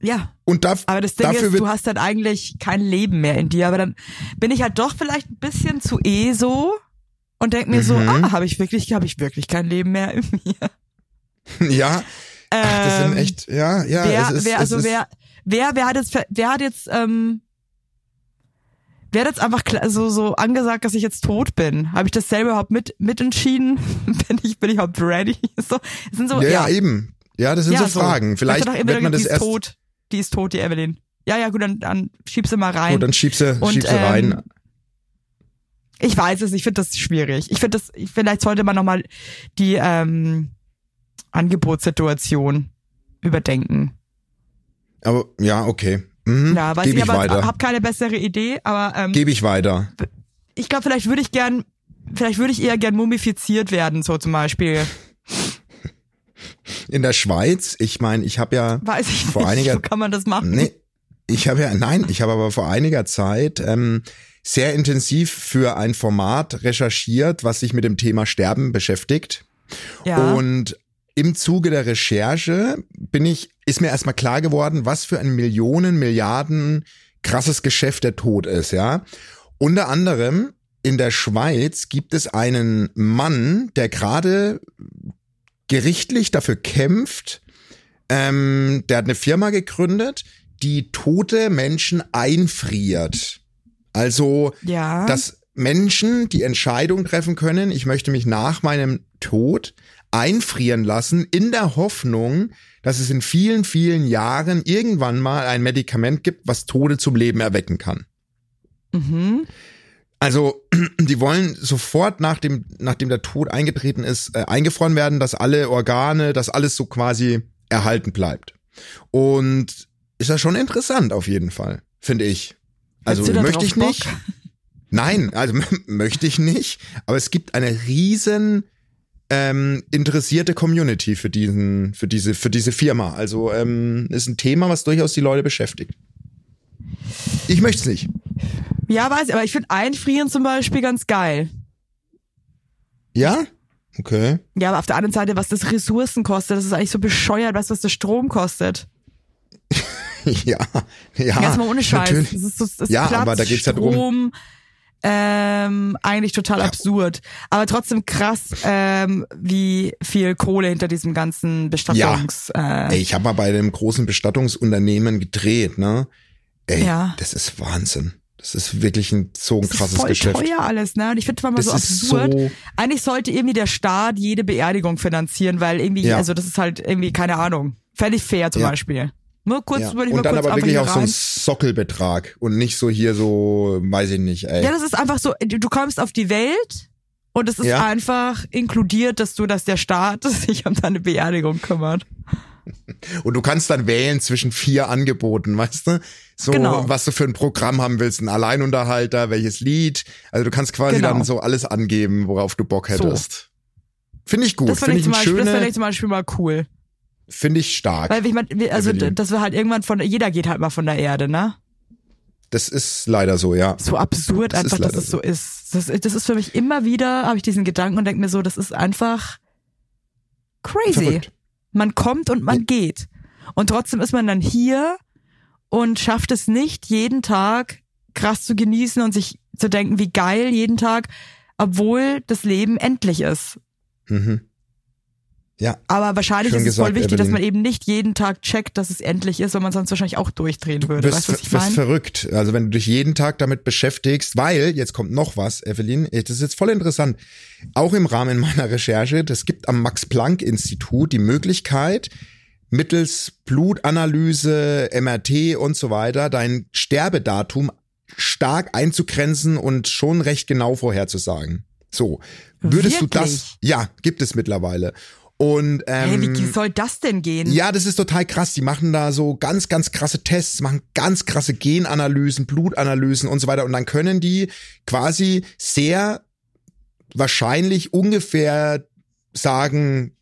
[0.00, 3.48] Ja, Und da, aber das Ding ist, du hast dann eigentlich kein Leben mehr in
[3.48, 3.68] dir.
[3.68, 3.94] Aber dann
[4.36, 6.74] bin ich halt doch vielleicht ein bisschen zu eh so
[7.38, 8.08] und denk mir so, Mhm.
[8.08, 11.70] ah, habe ich wirklich, habe ich wirklich kein Leben mehr in mir.
[11.70, 12.02] ja,
[12.50, 15.08] ach, das sind Ähm, echt, ja, ja, wer, es ist, wer, es also ist, wer,
[15.46, 17.40] wer, wer hat jetzt, wer hat jetzt, ähm,
[19.20, 21.92] hat jetzt einfach so, so angesagt, dass ich jetzt tot bin?
[21.92, 23.78] Habe ich das selber überhaupt mit, mitentschieden?
[24.28, 25.36] bin ich, bin ich überhaupt ready?
[25.68, 25.78] So,
[26.10, 27.14] es sind so, ja, ja, ja, eben.
[27.38, 28.36] Ja, das sind so Fragen.
[28.36, 29.42] Vielleicht doch wird man das die ist erst.
[29.42, 29.74] tot.
[30.12, 30.98] Die ist tot, die Evelyn.
[31.26, 32.92] Ja, ja, gut, dann, dann schieb sie mal rein.
[32.94, 34.42] Gut, dann schieb sie, Und, schieb sie ähm, rein.
[36.00, 37.50] Ich weiß es, ich finde das schwierig.
[37.50, 39.04] Ich finde das, ich, vielleicht sollte man nochmal
[39.58, 40.50] die ähm,
[41.30, 42.70] Angebotssituation
[43.22, 43.92] überdenken.
[45.02, 46.04] Aber ja, okay.
[46.24, 49.88] Mhm, Ja, weiß ich, ich aber habe keine bessere Idee, aber ähm, Gebe ich weiter.
[50.54, 51.64] ich glaube, vielleicht würde ich gern,
[52.14, 54.80] vielleicht würde ich eher gern mumifiziert werden, so zum Beispiel.
[56.88, 59.98] In der Schweiz, ich meine, ich habe ja Weiß ich vor nicht, einiger so kann
[59.98, 60.50] man das machen.
[60.50, 60.72] Nee,
[61.26, 64.02] ich habe ja, nein, ich habe aber vor einiger Zeit ähm,
[64.42, 69.46] sehr intensiv für ein Format recherchiert, was sich mit dem Thema Sterben beschäftigt.
[70.04, 70.76] Ja, Und
[71.14, 72.76] im Zuge der Recherche
[73.14, 76.84] bin ich, ist mir erstmal klar geworden, was für ein Millionen, Milliarden
[77.22, 79.04] krasses Geschäft der Tod ist, ja.
[79.56, 84.60] Unter anderem in der Schweiz gibt es einen Mann, der gerade
[85.68, 87.42] gerichtlich dafür kämpft,
[88.08, 90.24] ähm, der hat eine Firma gegründet,
[90.64, 93.42] die tote Menschen einfriert.
[93.92, 95.06] Also ja.
[95.06, 99.72] dass Menschen die Entscheidung treffen können, ich möchte mich nach meinem Tod
[100.14, 102.50] einfrieren lassen, in der Hoffnung,
[102.82, 107.40] dass es in vielen, vielen Jahren irgendwann mal ein Medikament gibt, was Tode zum Leben
[107.40, 108.06] erwecken kann.
[108.92, 109.46] mhm.
[110.20, 110.62] Also,
[111.00, 115.68] die wollen sofort nach dem, nachdem der Tod eingetreten ist, äh, eingefroren werden, dass alle
[115.68, 118.54] Organe, dass alles so quasi erhalten bleibt.
[119.10, 122.56] Und ist ja schon interessant auf jeden Fall, finde ich.
[123.04, 124.04] Also möchte ich nicht.
[124.04, 124.14] Bock?
[124.90, 125.52] Nein, also
[125.86, 126.80] möchte ich nicht.
[127.04, 128.64] Aber es gibt eine riesen
[129.30, 133.14] ähm, interessierte Community für diesen, für diese, für diese Firma.
[133.14, 135.92] Also ähm, ist ein Thema, was durchaus die Leute beschäftigt.
[137.48, 138.08] Ich möchte es nicht.
[138.88, 141.48] Ja, weiß ich, aber ich finde Einfrieren zum Beispiel ganz geil.
[143.14, 143.44] Ja?
[143.98, 144.38] Okay.
[144.58, 147.54] Ja, aber auf der anderen Seite, was das Ressourcen kostet, das ist eigentlich so bescheuert,
[147.54, 148.88] weißt du, was der Strom kostet?
[150.24, 150.58] ja,
[151.16, 151.40] ja.
[151.42, 152.10] Jetzt mal ohne Scheiß.
[152.10, 152.30] Natürlich.
[152.32, 154.32] Das ist, das ist Ja, Platz, aber da geht's ja drum- Strom,
[155.04, 157.20] ähm, eigentlich total absurd.
[157.50, 162.50] Aber trotzdem krass, ähm, wie viel Kohle hinter diesem ganzen Bestattungs...
[162.50, 166.06] Ey, Äh, ich habe mal bei einem großen Bestattungsunternehmen gedreht, ne?
[166.66, 167.14] Ey, Ja.
[167.18, 168.14] das ist Wahnsinn.
[168.38, 170.36] Das ist wirklich ein so ein das ist krasses voll Geschäft.
[170.36, 171.10] teuer alles, ne?
[171.12, 172.32] Und ich finde mal Das so ist absurd.
[172.32, 176.16] so- Eigentlich sollte irgendwie der Staat jede Beerdigung finanzieren, weil irgendwie, Ja.
[176.16, 178.70] also das ist halt irgendwie, keine Ahnung, völlig fair zum Ja.
[178.70, 179.12] Beispiel.
[179.44, 179.90] Nur kurz, Ja.
[180.04, 181.08] ich Und dann aber wirklich auch so ein rein.
[181.08, 184.64] Sockelbetrag und nicht so hier so, weiß ich nicht, ey.
[184.64, 186.88] Ja, das ist einfach so, du kommst auf die Welt
[187.34, 187.84] und es ist Ja.
[187.84, 192.04] einfach inkludiert, dass du, dass der Staat sich um deine Beerdigung kümmert.
[193.24, 196.00] Und du kannst dann wählen zwischen vier Angeboten, weißt du?
[196.36, 196.88] So, Genau.
[196.88, 200.04] was du für ein Programm haben willst, ein Alleinunterhalter, welches Lied.
[200.32, 201.08] Also du kannst quasi Genau.
[201.12, 203.50] dann so alles angeben, worauf du Bock hättest.
[204.24, 205.80] Finde ich gut, Das finde finde ich, ich, zum Beispiel, das finde schöne, ich zum
[205.82, 206.66] Beispiel mal cool.
[207.34, 208.10] Finde ich stark.
[208.10, 209.14] Weil ich mein, wir- also Evelyn.
[209.14, 211.54] dass wir halt irgendwann von, jeder geht halt mal von der Erde, ne?
[212.50, 213.76] Das ist leider so, ja.
[213.80, 215.74] So absurd Das einfach, dass es so ist.
[215.74, 218.42] Das, das ist für mich immer wieder, habe ich diesen Gedanken und denke mir so,
[218.42, 219.38] das ist einfach
[220.62, 221.04] crazy.
[221.04, 221.32] Verrückt.
[221.72, 223.06] Man kommt und man geht.
[223.54, 224.96] Und trotzdem ist man dann hier
[225.68, 227.80] und schafft es nicht, jeden Tag
[228.14, 231.08] krass zu genießen und sich zu denken, wie geil jeden Tag,
[231.58, 233.58] obwohl das Leben endlich ist.
[234.08, 234.42] Mhm.
[235.60, 237.32] Ja, Aber wahrscheinlich Schön ist es voll gesagt, wichtig, dass Evelyn.
[237.32, 240.32] man eben nicht jeden Tag checkt, dass es endlich ist, weil man sonst wahrscheinlich auch
[240.32, 241.04] durchdrehen würde.
[241.04, 241.74] wirst, weißt du, was ich wirst meine?
[241.74, 242.28] verrückt.
[242.32, 246.28] Also wenn du dich jeden Tag damit beschäftigst, weil, jetzt kommt noch was, Evelyn, das
[246.30, 247.16] ist jetzt voll interessant.
[247.74, 252.10] Auch im Rahmen meiner Recherche, das gibt am Max-Planck-Institut die Möglichkeit,
[252.70, 257.70] mittels Blutanalyse, MRT und so weiter, dein Sterbedatum
[258.16, 261.64] stark einzugrenzen und schon recht genau vorherzusagen.
[261.92, 262.18] So.
[262.60, 263.22] Würdest du Wirklich?
[263.22, 263.56] das?
[263.60, 264.92] Ja, gibt es mittlerweile.
[265.36, 267.50] Und ähm, Hey, wie soll das denn gehen?
[267.50, 268.54] ja, das ist total krass.
[268.54, 273.46] Die machen da so ganz, ganz krasse Tests, machen ganz krasse Genanalysen, Blutanalysen und so
[273.46, 273.64] weiter.
[273.64, 274.48] Und dann können die
[274.86, 276.22] quasi sehr
[277.14, 278.86] wahrscheinlich ungefähr
[279.32, 280.16] sagen,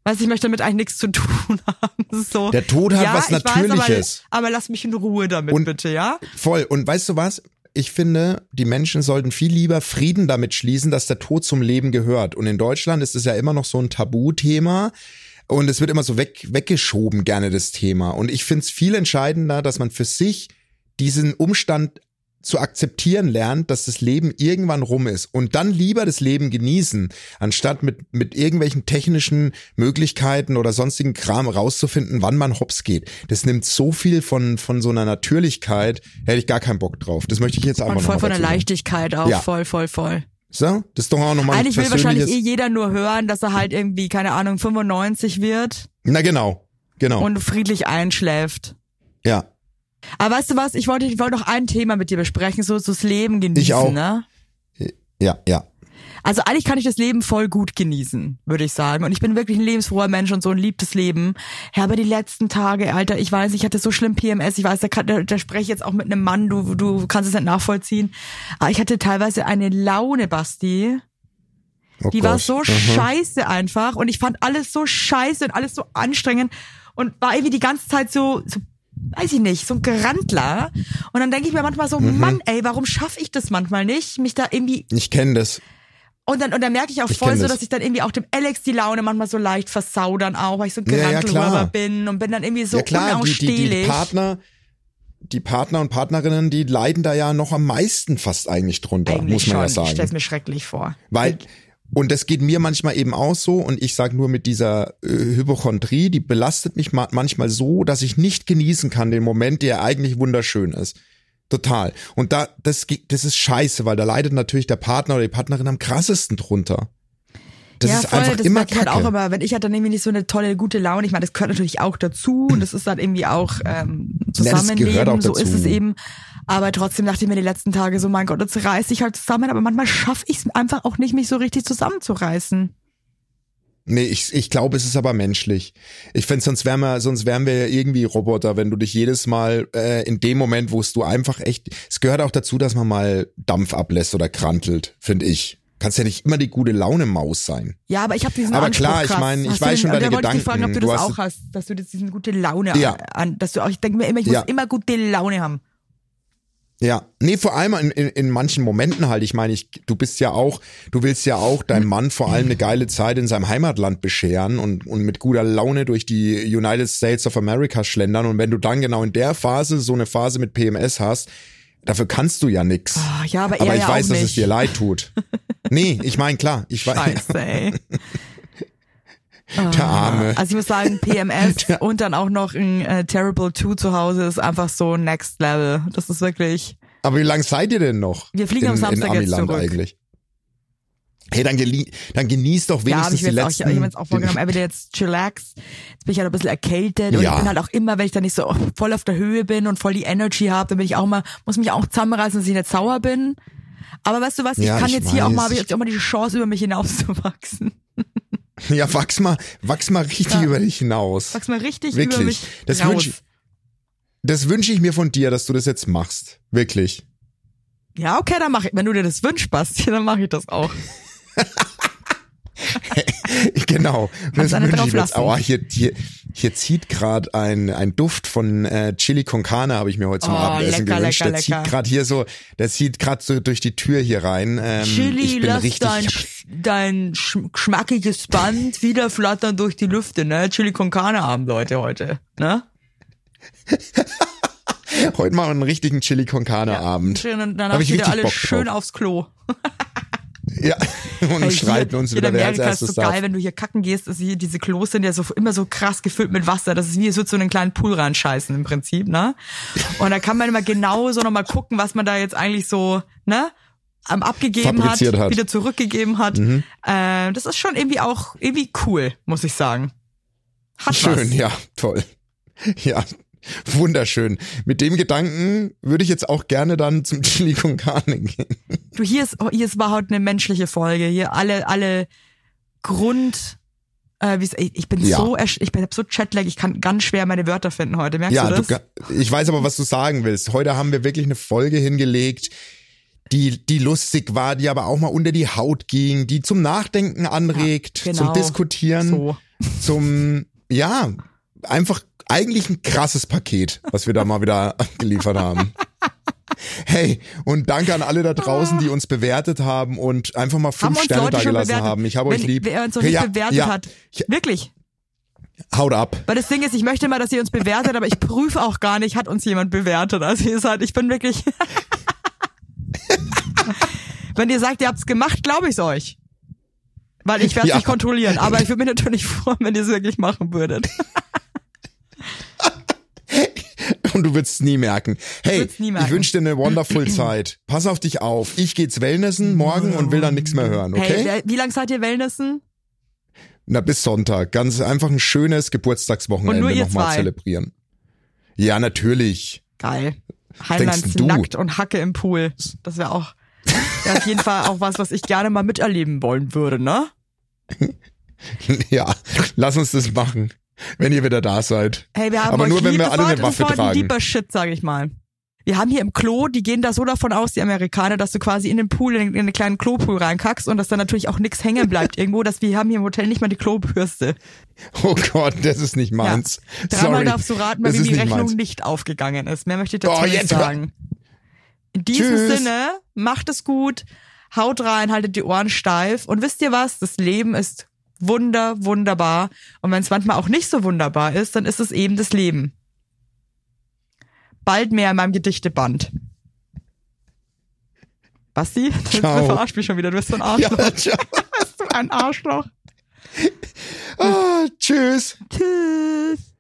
[0.04, 2.24] Weißt ich möchte damit eigentlich nichts zu tun haben.
[2.30, 4.22] So, Der Tod hat was ich Natürliches.
[4.28, 6.18] aber, aber lass mich in Ruhe damit Und- bitte, ja?
[6.37, 6.64] Voll.
[6.68, 7.42] Und weißt du was?
[7.76, 11.90] Ich finde, die Menschen sollten viel lieber Frieden damit schließen, dass der Tod zum Leben
[11.90, 12.37] gehört.
[12.37, 14.92] Und in Deutschland ist es ja immer noch so ein Tabuthema.
[15.48, 18.10] Und es wird immer so weg, weggeschoben, gerne das Thema.
[18.10, 20.48] Und ich finde es viel entscheidender, dass man für sich
[21.00, 22.00] diesen Umstand
[22.44, 27.09] zu akzeptieren lernt, dass das Leben irgendwann rum ist und dann lieber das Leben genießen,
[27.40, 33.11] anstatt mit, mit irgendwelchen technischen Möglichkeiten oder sonstigen Kram rauszufinden, wann man hops geht.
[33.28, 37.26] Das nimmt so viel von, von so einer Natürlichkeit, hätte ich gar keinen Bock drauf.
[37.26, 38.38] Das möchte ich jetzt einfach Und voll von der.
[38.38, 39.40] Leichtigkeit auch, Ja.
[39.40, 40.22] voll, voll, voll.
[40.50, 43.52] So, das ist doch auch nochmal Eigentlich will wahrscheinlich eh jeder nur hören, dass er
[43.54, 47.24] halt irgendwie, keine Ahnung, 95 wird Na genau, genau.
[47.24, 48.76] und friedlich einschläft.
[49.24, 49.46] ja,
[50.18, 52.78] Aber weißt du was, ich wollte, ich wollte noch ein Thema mit dir besprechen, so,
[52.78, 53.90] so das Leben genießen, Ich auch.
[53.92, 54.24] ne?
[55.20, 55.64] ja, ja.
[56.26, 59.04] Also eigentlich kann ich das Leben voll gut genießen, würde ich sagen.
[59.04, 61.34] Und ich bin wirklich ein lebensfroher Mensch und so ein liebtes Leben.
[61.74, 64.56] Ja, aber die letzten Tage, Alter, ich weiß, ich hatte so schlimm PMS.
[64.56, 67.06] Ich weiß, da, kann, da, da spreche ich jetzt auch mit einem Mann, du, du
[67.06, 68.14] kannst es nicht nachvollziehen.
[68.58, 70.98] Aber ich hatte teilweise eine Laune, Basti.
[72.02, 72.40] Oh Die war Gott.
[72.42, 72.64] so Aha.
[72.64, 73.94] scheiße einfach.
[73.94, 76.52] Und ich fand alles so scheiße und alles so anstrengend.
[76.94, 78.60] Und war irgendwie die ganze Zeit so, so
[79.16, 80.70] weiß ich nicht, so ein Gerandler.
[81.12, 82.18] Und dann denke ich mir manchmal so, Mhm.
[82.18, 85.60] Mann, ey, warum schaffe ich das manchmal nicht, mich da irgendwie Ich kenne das.
[86.24, 87.52] und dann, und dann merke ich auch Ich voll so, das.
[87.52, 90.58] dass ich dann irgendwie auch dem Alex die Laune manchmal so leicht versau dann auch,
[90.58, 93.14] weil ich so ein Ja, ja, bin und bin dann irgendwie so ja klar, die,
[93.16, 93.70] unausstehlich.
[93.70, 94.38] die, die Partner,
[95.20, 99.32] die Partner und Partnerinnen, die leiden da ja noch am meisten fast eigentlich drunter, Eigentlich
[99.32, 99.76] muss man schon.
[99.76, 100.12] ja Ich stell's sagen.
[100.16, 100.96] mir schrecklich vor.
[101.10, 101.38] Weil,
[101.92, 105.09] und das geht mir manchmal eben auch so, und ich sag nur mit dieser äh,
[105.09, 109.83] Hypochondrie, die belastet mich ma manchmal so, dass ich nicht genießen kann, den Moment, der
[109.83, 110.97] eigentlich wunderschön ist.
[111.51, 111.92] Total.
[112.16, 115.68] Und da, das, das ist scheiße, weil da leidet natürlich der Partner oder die Partnerin
[115.68, 116.88] am krassesten drunter.
[117.79, 119.75] Das ja, ist voll, einfach das immer ich halt auch immer, wenn ich halt dann
[119.75, 122.61] irgendwie nicht so eine tolle, gute Laune, ich meine, das gehört natürlich auch dazu und
[122.61, 125.94] das ist dann irgendwie auch ähm, Zusammenleben, auch so ist es eben.
[126.46, 129.16] Aber trotzdem dachte ich mir die letzten Tage so, mein Gott, jetzt reiß ich halt
[129.16, 132.74] zusammen, aber manchmal schaffe ich es einfach auch nicht, mich so richtig zusammenzureißen.
[133.87, 135.74] Nee, ich, ich glaube, es ist aber menschlich.
[136.14, 139.26] Ich finde, sonst wären wir, sonst wären wir ja irgendwie Roboter, wenn du dich jedes
[139.26, 141.68] Mal äh, in dem Moment, wo es du einfach echt.
[141.90, 145.59] Es gehört auch dazu, dass man mal Dampf ablässt oder krantelt, finde ich.
[145.80, 147.74] Kannst ja nicht immer die gute Laune Maus sein.
[147.88, 149.20] Ja, aber ich habe diesen Aber Anspruch klar, ich krass.
[149.20, 150.96] mein, ich Hast weiß den- schon deine wollte ich dich fragen, ob du Gedanken.
[150.96, 152.92] das Du hast- auch hast, dass du jetzt diesen gute Laune Ja.
[153.12, 154.40] an, dass du auch, ich denke mir immer, ich Ja.
[154.40, 155.61] muss immer gute Laune haben.
[156.85, 159.23] Ja, nee, vor allem in, in, in manchen Momenten halt.
[159.23, 162.44] Ich meine, ich, du bist ja auch, du willst ja auch deinem Mann vor allem
[162.44, 166.90] eine geile Zeit in seinem Heimatland bescheren und, und mit guter Laune durch die United
[166.90, 168.27] States of America schlendern.
[168.27, 171.31] Und wenn du dann genau in der Phase so eine Phase mit PMS hast,
[171.87, 172.99] dafür kannst du ja nix.
[172.99, 175.11] Ah, ja, aber er Aber ich ja weiß, dass es dir leid tut.
[175.70, 176.97] Nee, ich meine, klar, ich weiß.
[176.99, 177.73] Scheiße, ey.
[179.56, 180.32] Der Arme.
[180.36, 184.24] Also ich muss sagen, PMS und dann auch noch ein äh, Terrible 2 zu Hause
[184.24, 185.82] ist einfach so next level.
[185.92, 188.28] Das ist wirklich, Aber wie lange seid ihr denn noch?
[188.32, 189.60] Wir fliegen in, am Samstag in jetzt Amiland zurück.
[189.62, 189.96] eigentlich.
[191.32, 193.70] Hey, dann, gelie dann genieß doch ja, wenigstens ich will die jetzt auch, ich, letzten.
[193.70, 195.54] ich hab jetzt auch vorgenommen, er will jetzt chillax.
[195.56, 197.32] Jetzt bin ich halt ein bisschen erkältet und Ja.
[197.32, 199.66] ich bin halt auch immer, wenn ich dann nicht so voll auf der Höhe bin
[199.66, 202.46] und voll die Energy habe, dann bin ich auch mal, muss mich auch zusammenreißen, dass
[202.48, 203.34] ich nicht sauer bin.
[204.04, 205.36] Aber weißt du was, ich Ja, kann ich jetzt hier auch weiß.
[205.36, 207.72] mal, habe ich jetzt auch mal die Chance, über mich hinauszuwachsen.
[208.68, 210.42] Ja, wachs mal, wachs mal richtig Ja.
[210.44, 211.34] über dich hinaus.
[211.34, 212.14] Wachs mal richtig Wirklich.
[212.16, 212.90] über mich Das raus.
[212.92, 213.10] wünsch
[214.22, 216.38] Das wünsche ich mir von dir, dass du das jetzt machst.
[216.50, 217.04] Wirklich.
[217.98, 218.70] Ja, okay, dann mach ich.
[218.72, 220.72] Wenn du dir das wünschst, Basti, dann mache ich das auch.
[223.66, 224.10] genau.
[224.34, 225.16] Das wünsche ich mir jetzt.
[225.16, 225.92] Oh, hier, hier,
[226.32, 230.26] hier zieht gerade ein, ein Duft von äh, Chili con Carne, habe ich mir heute
[230.26, 231.20] zum Oh, Abendessen lecker, gewünscht.
[231.20, 231.62] lecker, der lecker.
[231.62, 232.24] zieht gerade hier so,
[232.58, 234.60] der zieht gerade so durch die Tür hier rein.
[234.62, 235.80] Ähm, Chili, ich bin lass richtig.
[235.88, 236.24] dein, hab-
[236.62, 240.48] dein sch schmackiges Band wieder flattern durch die Lüfte, ne?
[240.50, 242.62] Chili con Carne Abend, Leute, heute, ne?
[245.18, 247.18] heute mal einen richtigen Chili con Carne Abend.
[247.18, 249.26] Schön, und Hab danach ich wieder alle schön aufs Klo.
[250.61, 250.76] Ja.
[251.20, 253.22] Und Ey, schreiten hier, uns wieder, in wer als Amerika ist erstes so geil, darf.
[253.22, 256.02] wenn du hier kacken gehst, ist hier, diese Klos sind ja so immer so krass
[256.02, 256.74] gefüllt mit Wasser.
[256.74, 259.34] Das ist wie, es wird so einen kleinen Pool reinscheißen im Prinzip, ne?
[259.98, 263.02] Und da kann man immer genau so nochmal gucken, was man da jetzt eigentlich so,
[263.24, 263.50] ne?
[264.07, 265.12] am abgegeben hat, hat.
[265.12, 265.30] Mhm.
[265.30, 266.38] wieder zurückgegeben hat.
[266.38, 269.92] Äh, das ist schon irgendwie auch irgendwie cool, muss ich sagen.
[270.76, 271.34] Hat Schön, was.
[271.34, 272.05] ja, toll.
[272.76, 273.05] Ja,
[273.66, 274.38] wunderschön.
[274.64, 278.47] Mit dem Gedanken würde ich jetzt auch gerne dann zum Chili con Carne gehen.
[278.97, 281.07] Du, hier ist, hier ist heute eine menschliche Folge.
[281.07, 282.07] Hier alle, alle
[282.82, 283.59] Grund,
[284.22, 284.38] äh,
[284.72, 285.16] ich bin Ja.
[285.18, 288.18] so, ich bin so Chatlag, ich kann ganz schwer meine Wörter finden heute.
[288.18, 288.68] Merkst Ja, du du, das?
[288.68, 288.80] ga-
[289.18, 290.53] ich weiß aber, was du sagen willst.
[290.53, 292.51] Heute haben wir wirklich eine Folge hingelegt,
[293.32, 297.26] die, die lustig war, die aber auch mal unter die Haut ging, die zum Nachdenken
[297.26, 298.18] anregt, genau.
[298.26, 299.36] zum Diskutieren, So.
[299.80, 301.11] zum, ja,
[301.62, 302.03] einfach
[302.35, 305.72] eigentlich ein krasses Paket, was wir da mal wieder geliefert haben.
[306.87, 311.01] Hey, und danke an alle da draußen, die uns bewertet haben und einfach mal fünf
[311.03, 312.05] Sterne da gelassen haben.
[312.05, 312.64] Ich habe euch lieb.
[312.64, 313.66] Wer uns noch nicht Ja, bewertet ja.
[313.66, 313.89] hat.
[314.11, 314.72] Ich- Wirklich.
[315.76, 316.16] Haut ab.
[316.26, 318.80] Weil das Ding ist, ich möchte mal, dass ihr uns bewertet, aber ich prüfe auch
[318.80, 320.22] gar nicht, hat uns jemand bewertet.
[320.22, 321.45] Also ihr seid, ich bin wirklich.
[324.37, 326.18] Wenn ihr sagt, ihr habt's gemacht, glaube ich's euch.
[327.24, 327.76] Weil ich werde Ja.
[327.76, 328.37] nicht kontrollieren.
[328.39, 330.89] Aber ich würde mich natürlich freuen, wenn ihr es wirklich machen würdet.
[334.14, 335.18] Und du wirst es nie merken.
[335.42, 336.06] Hey, nie merken.
[336.06, 337.58] ich wünsche dir eine wonderful Zeit.
[337.66, 338.56] Pass auf dich auf.
[338.56, 341.24] Ich geht's Wellnessen morgen und will dann nichts mehr hören, okay?
[341.24, 342.62] Hey, wie lang seid ihr Wellnessen?
[343.66, 344.52] Na, bis Sonntag.
[344.52, 347.72] Ganz einfach ein schönes Geburtstagswochenende nochmal zelebrieren.
[348.56, 349.62] Ja, natürlich.
[349.78, 350.14] Geil.
[350.68, 352.52] Heinleins nackt und Hacke im Pool.
[352.82, 353.34] Das wäre auch
[354.04, 357.08] wär auf jeden Fall auch was, was ich gerne mal miterleben wollen würde, ne?
[358.90, 359.14] Ja,
[359.56, 360.52] lass uns das machen,
[360.99, 362.09] wenn ihr wieder da seid.
[362.14, 363.95] Hey, wir haben Aber nur, wenn wir alle eine Waffe war ein tragen.
[364.01, 365.11] deeper Shit, sag ich mal.
[365.66, 368.39] Wir haben hier im Klo, die gehen da so davon aus, die Amerikaner, dass du
[368.39, 371.39] quasi in den Pool, in, in einen kleinen Klopool reinkackst und dass da natürlich auch
[371.39, 374.35] nichts hängen bleibt irgendwo, dass wir haben hier im Hotel nicht mal die Klobürste.
[375.03, 376.61] Oh Gott, das ist nicht meins.
[376.91, 377.25] Dreimal Sorry.
[377.25, 378.55] darfst du raten, bei Das die nicht Rechnung meins.
[378.57, 379.66] nicht aufgegangen ist.
[379.66, 380.93] Mehr möchte ich dazu Oh, nicht sagen.
[381.95, 382.59] In diesem Tschüss.
[382.59, 384.05] Sinne, macht es gut,
[384.55, 386.99] haut rein, haltet die Ohren steif und wisst ihr was?
[386.99, 387.87] Das Leben ist
[388.20, 389.50] wunder, wunderbar.
[389.80, 392.72] Und wenn es manchmal auch nicht so wunderbar ist, dann ist es eben das Leben.
[394.64, 396.10] Bald mehr in meinem Gedichteband.
[398.54, 400.78] Basti, du verarsch mich schon wieder, du bist so ein Arschloch.
[400.78, 401.16] Ja, ciao.
[401.76, 402.66] Du bist ein Arschloch.
[404.18, 405.38] Ah, tschüss.
[405.50, 406.53] Tschüss.